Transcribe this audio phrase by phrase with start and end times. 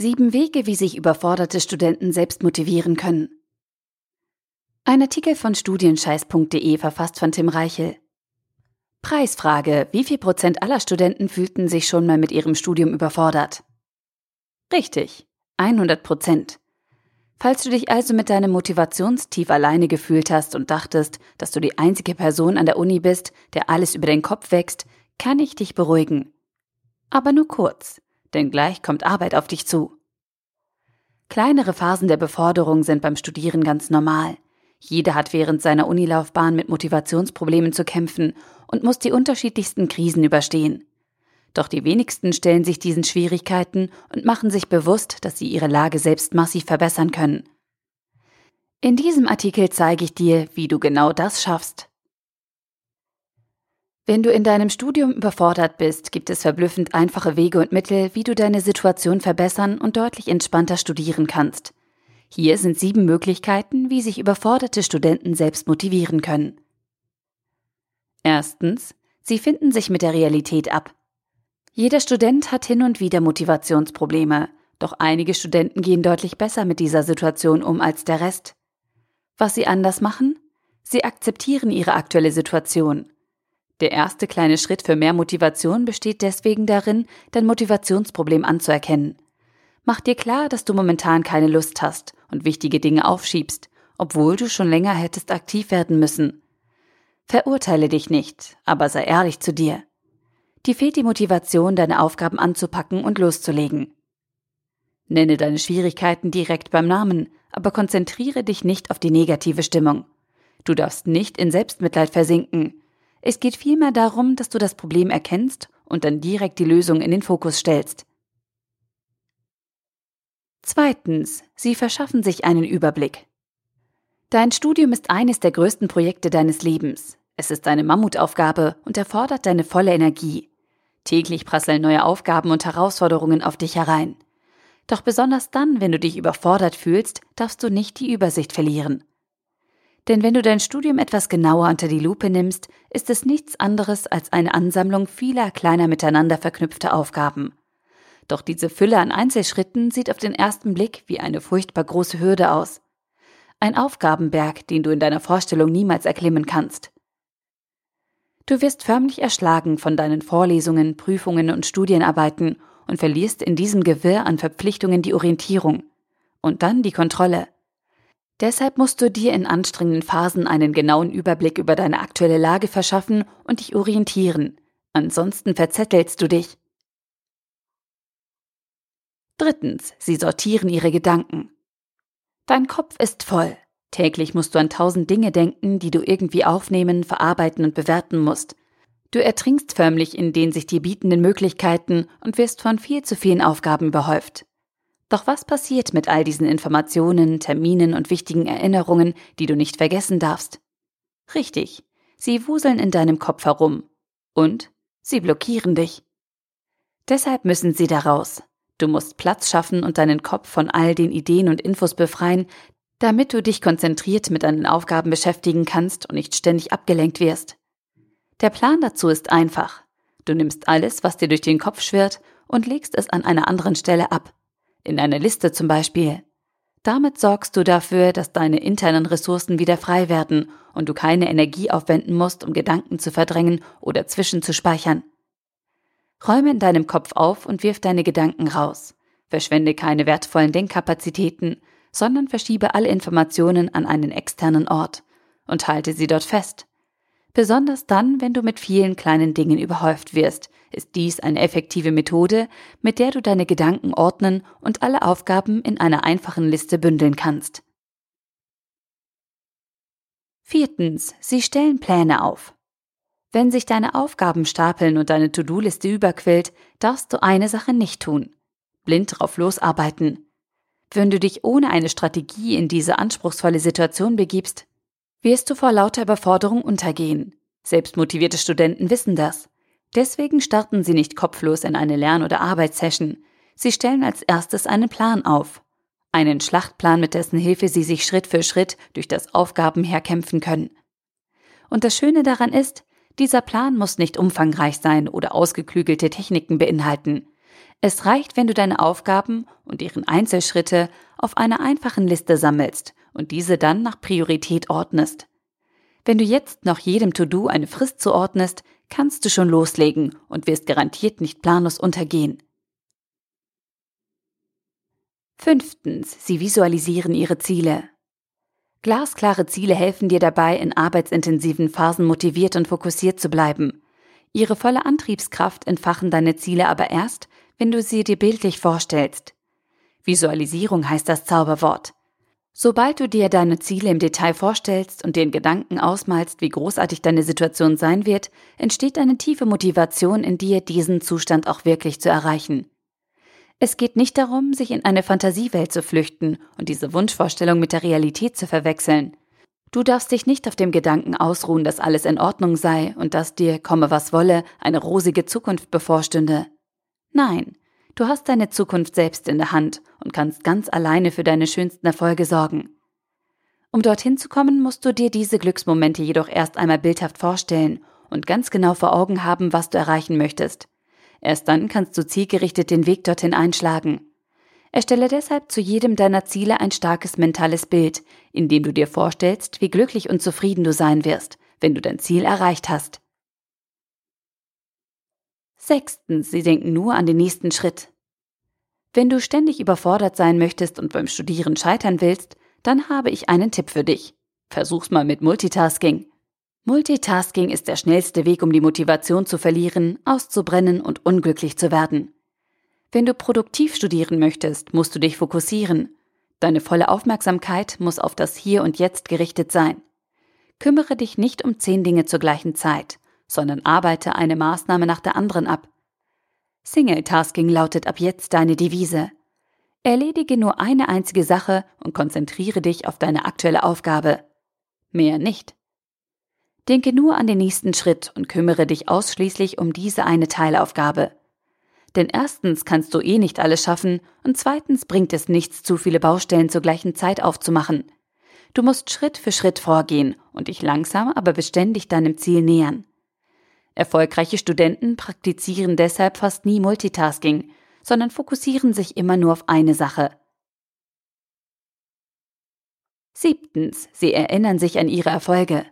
[0.00, 3.30] Sieben Wege, wie sich überforderte Studenten selbst motivieren können.
[4.84, 7.96] Ein Artikel von studienscheiß.de verfasst von Tim Reichel.
[9.02, 9.88] Preisfrage.
[9.90, 13.64] Wie viel Prozent aller Studenten fühlten sich schon mal mit ihrem Studium überfordert?
[14.72, 15.26] Richtig.
[15.56, 16.60] 100 Prozent.
[17.40, 21.76] Falls du dich also mit deinem Motivationstief alleine gefühlt hast und dachtest, dass du die
[21.76, 24.86] einzige Person an der Uni bist, der alles über den Kopf wächst,
[25.18, 26.32] kann ich dich beruhigen.
[27.10, 28.00] Aber nur kurz
[28.34, 29.92] denn gleich kommt Arbeit auf dich zu.
[31.28, 34.36] Kleinere Phasen der Beforderung sind beim Studieren ganz normal.
[34.80, 38.34] Jeder hat während seiner Unilaufbahn mit Motivationsproblemen zu kämpfen
[38.66, 40.84] und muss die unterschiedlichsten Krisen überstehen.
[41.54, 45.98] Doch die wenigsten stellen sich diesen Schwierigkeiten und machen sich bewusst, dass sie ihre Lage
[45.98, 47.48] selbst massiv verbessern können.
[48.80, 51.87] In diesem Artikel zeige ich dir, wie du genau das schaffst.
[54.08, 58.22] Wenn du in deinem Studium überfordert bist, gibt es verblüffend einfache Wege und Mittel, wie
[58.22, 61.74] du deine Situation verbessern und deutlich entspannter studieren kannst.
[62.30, 66.58] Hier sind sieben Möglichkeiten, wie sich überforderte Studenten selbst motivieren können.
[68.22, 70.94] Erstens, sie finden sich mit der Realität ab.
[71.74, 77.02] Jeder Student hat hin und wieder Motivationsprobleme, doch einige Studenten gehen deutlich besser mit dieser
[77.02, 78.54] Situation um als der Rest.
[79.36, 80.38] Was sie anders machen?
[80.82, 83.10] Sie akzeptieren ihre aktuelle Situation.
[83.80, 89.16] Der erste kleine Schritt für mehr Motivation besteht deswegen darin, dein Motivationsproblem anzuerkennen.
[89.84, 94.48] Mach dir klar, dass du momentan keine Lust hast und wichtige Dinge aufschiebst, obwohl du
[94.48, 96.42] schon länger hättest aktiv werden müssen.
[97.26, 99.82] Verurteile dich nicht, aber sei ehrlich zu dir.
[100.66, 103.94] Dir fehlt die Motivation, deine Aufgaben anzupacken und loszulegen.
[105.06, 110.04] Nenne deine Schwierigkeiten direkt beim Namen, aber konzentriere dich nicht auf die negative Stimmung.
[110.64, 112.82] Du darfst nicht in Selbstmitleid versinken,
[113.20, 117.10] es geht vielmehr darum, dass du das Problem erkennst und dann direkt die Lösung in
[117.10, 118.06] den Fokus stellst.
[120.62, 123.26] Zweitens, sie verschaffen sich einen Überblick.
[124.30, 127.16] Dein Studium ist eines der größten Projekte deines Lebens.
[127.36, 130.50] Es ist eine Mammutaufgabe und erfordert deine volle Energie.
[131.04, 134.16] Täglich prasseln neue Aufgaben und Herausforderungen auf dich herein.
[134.86, 139.04] Doch besonders dann, wenn du dich überfordert fühlst, darfst du nicht die Übersicht verlieren.
[140.08, 144.06] Denn wenn du dein Studium etwas genauer unter die Lupe nimmst, ist es nichts anderes
[144.06, 147.52] als eine Ansammlung vieler kleiner miteinander verknüpfter Aufgaben.
[148.26, 152.52] Doch diese Fülle an Einzelschritten sieht auf den ersten Blick wie eine furchtbar große Hürde
[152.52, 152.80] aus.
[153.60, 156.90] Ein Aufgabenberg, den du in deiner Vorstellung niemals erklimmen kannst.
[158.46, 164.24] Du wirst förmlich erschlagen von deinen Vorlesungen, Prüfungen und Studienarbeiten und verlierst in diesem Gewirr
[164.24, 165.82] an Verpflichtungen die Orientierung.
[166.40, 167.48] Und dann die Kontrolle.
[168.40, 173.24] Deshalb musst du dir in anstrengenden Phasen einen genauen Überblick über deine aktuelle Lage verschaffen
[173.44, 174.60] und dich orientieren.
[174.92, 176.56] Ansonsten verzettelst du dich.
[179.38, 181.50] Drittens, sie sortieren ihre Gedanken.
[182.46, 183.56] Dein Kopf ist voll.
[183.90, 188.56] Täglich musst du an tausend Dinge denken, die du irgendwie aufnehmen, verarbeiten und bewerten musst.
[189.10, 193.40] Du ertrinkst förmlich in den sich dir bietenden Möglichkeiten und wirst von viel zu vielen
[193.40, 194.44] Aufgaben überhäuft.
[195.08, 200.18] Doch was passiert mit all diesen Informationen, Terminen und wichtigen Erinnerungen, die du nicht vergessen
[200.18, 200.60] darfst?
[201.34, 201.84] Richtig,
[202.16, 203.84] sie wuseln in deinem Kopf herum.
[204.34, 204.70] Und
[205.00, 206.02] sie blockieren dich.
[207.08, 208.42] Deshalb müssen sie da raus.
[208.76, 212.46] Du musst Platz schaffen und deinen Kopf von all den Ideen und Infos befreien,
[212.98, 217.56] damit du dich konzentriert mit deinen Aufgaben beschäftigen kannst und nicht ständig abgelenkt wirst.
[218.40, 219.82] Der Plan dazu ist einfach.
[220.26, 223.74] Du nimmst alles, was dir durch den Kopf schwirrt, und legst es an einer anderen
[223.74, 224.32] Stelle ab
[224.88, 226.22] in einer Liste zum Beispiel.
[226.82, 231.70] Damit sorgst du dafür, dass deine internen Ressourcen wieder frei werden und du keine Energie
[231.70, 235.02] aufwenden musst, um Gedanken zu verdrängen oder zwischenzuspeichern.
[236.26, 238.94] Räume in deinem Kopf auf und wirf deine Gedanken raus.
[239.28, 241.60] Verschwende keine wertvollen Denkkapazitäten,
[241.92, 245.02] sondern verschiebe alle Informationen an einen externen Ort
[245.46, 246.66] und halte sie dort fest.
[247.38, 252.48] Besonders dann, wenn du mit vielen kleinen Dingen überhäuft wirst, ist dies eine effektive Methode,
[252.82, 257.62] mit der du deine Gedanken ordnen und alle Aufgaben in einer einfachen Liste bündeln kannst.
[260.42, 262.56] Viertens, sie stellen Pläne auf.
[263.30, 268.34] Wenn sich deine Aufgaben stapeln und deine To-Do-Liste überquillt, darfst du eine Sache nicht tun.
[268.84, 270.28] Blind drauf losarbeiten.
[270.92, 274.66] Wenn du dich ohne eine Strategie in diese anspruchsvolle Situation begibst,
[275.22, 277.37] wirst du vor lauter Überforderung untergehen.
[277.68, 279.50] Selbstmotivierte Studenten wissen das.
[279.94, 283.18] Deswegen starten sie nicht kopflos in eine Lern- oder Arbeitssession.
[283.56, 285.60] Sie stellen als erstes einen Plan auf.
[286.10, 290.70] Einen Schlachtplan, mit dessen Hilfe sie sich Schritt für Schritt durch das Aufgabenheer kämpfen können.
[291.68, 292.86] Und das Schöne daran ist,
[293.18, 297.28] dieser Plan muss nicht umfangreich sein oder ausgeklügelte Techniken beinhalten.
[297.82, 300.88] Es reicht, wenn du deine Aufgaben und deren Einzelschritte
[301.18, 305.27] auf einer einfachen Liste sammelst und diese dann nach Priorität ordnest.
[306.08, 310.64] Wenn du jetzt noch jedem To-Do eine Frist zuordnest, kannst du schon loslegen und wirst
[310.64, 312.42] garantiert nicht planlos untergehen.
[315.36, 317.90] Fünftens, sie visualisieren ihre Ziele.
[318.80, 323.82] Glasklare Ziele helfen dir dabei, in arbeitsintensiven Phasen motiviert und fokussiert zu bleiben.
[324.32, 327.28] Ihre volle Antriebskraft entfachen deine Ziele aber erst,
[327.58, 329.34] wenn du sie dir bildlich vorstellst.
[330.04, 331.92] Visualisierung heißt das Zauberwort.
[332.60, 337.22] Sobald du dir deine Ziele im Detail vorstellst und den Gedanken ausmalst, wie großartig deine
[337.22, 342.66] Situation sein wird, entsteht eine tiefe Motivation in dir, diesen Zustand auch wirklich zu erreichen.
[343.60, 347.84] Es geht nicht darum, sich in eine Fantasiewelt zu flüchten und diese Wunschvorstellung mit der
[347.84, 349.16] Realität zu verwechseln.
[349.70, 353.36] Du darfst dich nicht auf dem Gedanken ausruhen, dass alles in Ordnung sei und dass
[353.36, 356.48] dir, komme was wolle, eine rosige Zukunft bevorstünde.
[357.12, 357.56] Nein,
[357.98, 361.84] Du hast deine Zukunft selbst in der Hand und kannst ganz alleine für deine schönsten
[361.84, 362.68] Erfolge sorgen.
[363.72, 368.24] Um dorthin zu kommen, musst du dir diese Glücksmomente jedoch erst einmal bildhaft vorstellen und
[368.24, 370.68] ganz genau vor Augen haben, was du erreichen möchtest.
[371.20, 374.02] Erst dann kannst du zielgerichtet den Weg dorthin einschlagen.
[374.70, 379.60] Erstelle deshalb zu jedem deiner Ziele ein starkes mentales Bild, in dem du dir vorstellst,
[379.60, 383.00] wie glücklich und zufrieden du sein wirst, wenn du dein Ziel erreicht hast.
[385.68, 387.92] Sechstens, sie denken nur an den nächsten Schritt.
[388.94, 393.50] Wenn du ständig überfordert sein möchtest und beim Studieren scheitern willst, dann habe ich einen
[393.50, 394.14] Tipp für dich.
[394.48, 396.06] Versuch's mal mit Multitasking.
[396.64, 402.14] Multitasking ist der schnellste Weg, um die Motivation zu verlieren, auszubrennen und unglücklich zu werden.
[402.90, 405.94] Wenn du produktiv studieren möchtest, musst du dich fokussieren.
[406.40, 409.82] Deine volle Aufmerksamkeit muss auf das Hier und Jetzt gerichtet sein.
[410.60, 412.98] Kümmere dich nicht um zehn Dinge zur gleichen Zeit
[413.28, 415.68] sondern arbeite eine Maßnahme nach der anderen ab.
[416.64, 419.10] Single-Tasking lautet ab jetzt deine Devise.
[419.84, 424.24] Erledige nur eine einzige Sache und konzentriere dich auf deine aktuelle Aufgabe.
[424.90, 425.54] Mehr nicht.
[426.68, 431.12] Denke nur an den nächsten Schritt und kümmere dich ausschließlich um diese eine Teilaufgabe.
[431.96, 436.00] Denn erstens kannst du eh nicht alles schaffen und zweitens bringt es nichts, zu viele
[436.00, 437.90] Baustellen zur gleichen Zeit aufzumachen.
[438.52, 442.84] Du musst Schritt für Schritt vorgehen und dich langsam, aber beständig deinem Ziel nähern.
[443.78, 450.10] Erfolgreiche Studenten praktizieren deshalb fast nie Multitasking, sondern fokussieren sich immer nur auf eine Sache.
[453.16, 453.88] Siebtens.
[453.92, 455.64] Sie erinnern sich an ihre Erfolge.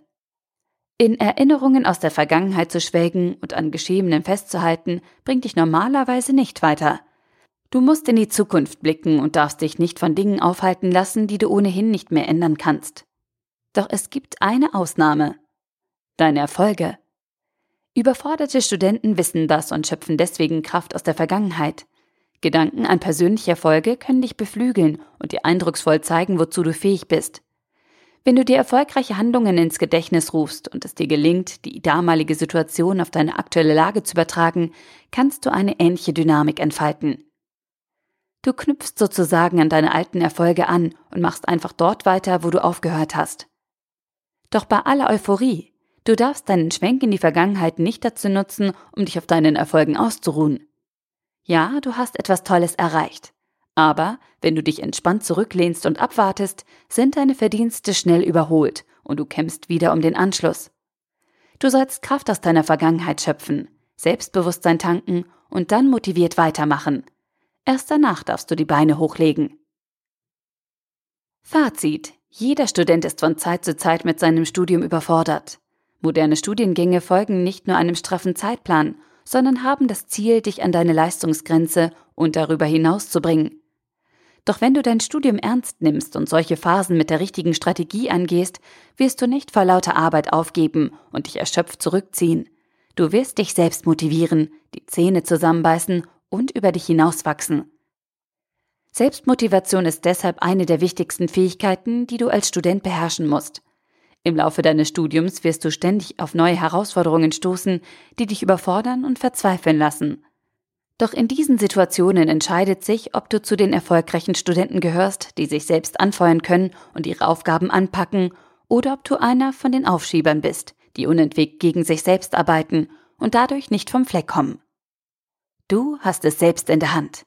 [0.98, 6.62] In Erinnerungen aus der Vergangenheit zu schwelgen und an Geschehenem festzuhalten, bringt dich normalerweise nicht
[6.62, 7.00] weiter.
[7.70, 11.38] Du musst in die Zukunft blicken und darfst dich nicht von Dingen aufhalten lassen, die
[11.38, 13.04] du ohnehin nicht mehr ändern kannst.
[13.72, 15.34] Doch es gibt eine Ausnahme.
[16.16, 16.98] Deine Erfolge.
[17.96, 21.86] Überforderte Studenten wissen das und schöpfen deswegen Kraft aus der Vergangenheit.
[22.42, 27.40] Gedanken an persönliche Erfolge können dich beflügeln und dir eindrucksvoll zeigen, wozu du fähig bist.
[28.22, 33.00] Wenn du dir erfolgreiche Handlungen ins Gedächtnis rufst und es dir gelingt, die damalige Situation
[33.00, 34.72] auf deine aktuelle Lage zu übertragen,
[35.10, 37.24] kannst du eine ähnliche Dynamik entfalten.
[38.42, 42.62] Du knüpfst sozusagen an deine alten Erfolge an und machst einfach dort weiter, wo du
[42.62, 43.46] aufgehört hast.
[44.50, 45.72] Doch bei aller Euphorie
[46.06, 49.96] Du darfst deinen Schwenk in die Vergangenheit nicht dazu nutzen, um dich auf deinen Erfolgen
[49.96, 50.68] auszuruhen.
[51.42, 53.34] Ja, du hast etwas Tolles erreicht.
[53.74, 59.26] Aber wenn du dich entspannt zurücklehnst und abwartest, sind deine Verdienste schnell überholt und du
[59.26, 60.70] kämpfst wieder um den Anschluss.
[61.58, 67.04] Du sollst Kraft aus deiner Vergangenheit schöpfen, Selbstbewusstsein tanken und dann motiviert weitermachen.
[67.64, 69.58] Erst danach darfst du die Beine hochlegen.
[71.42, 72.12] Fazit.
[72.28, 75.58] Jeder Student ist von Zeit zu Zeit mit seinem Studium überfordert.
[76.00, 80.92] Moderne Studiengänge folgen nicht nur einem straffen Zeitplan, sondern haben das Ziel, dich an deine
[80.92, 83.60] Leistungsgrenze und darüber hinaus zu bringen.
[84.44, 88.60] Doch wenn du dein Studium ernst nimmst und solche Phasen mit der richtigen Strategie angehst,
[88.96, 92.48] wirst du nicht vor lauter Arbeit aufgeben und dich erschöpft zurückziehen.
[92.94, 97.70] Du wirst dich selbst motivieren, die Zähne zusammenbeißen und über dich hinauswachsen.
[98.92, 103.62] Selbstmotivation ist deshalb eine der wichtigsten Fähigkeiten, die du als Student beherrschen musst.
[104.26, 107.80] Im Laufe deines Studiums wirst du ständig auf neue Herausforderungen stoßen,
[108.18, 110.24] die dich überfordern und verzweifeln lassen.
[110.98, 115.64] Doch in diesen Situationen entscheidet sich, ob du zu den erfolgreichen Studenten gehörst, die sich
[115.64, 118.32] selbst anfeuern können und ihre Aufgaben anpacken,
[118.66, 123.36] oder ob du einer von den Aufschiebern bist, die unentwegt gegen sich selbst arbeiten und
[123.36, 124.60] dadurch nicht vom Fleck kommen.
[125.68, 127.26] Du hast es selbst in der Hand.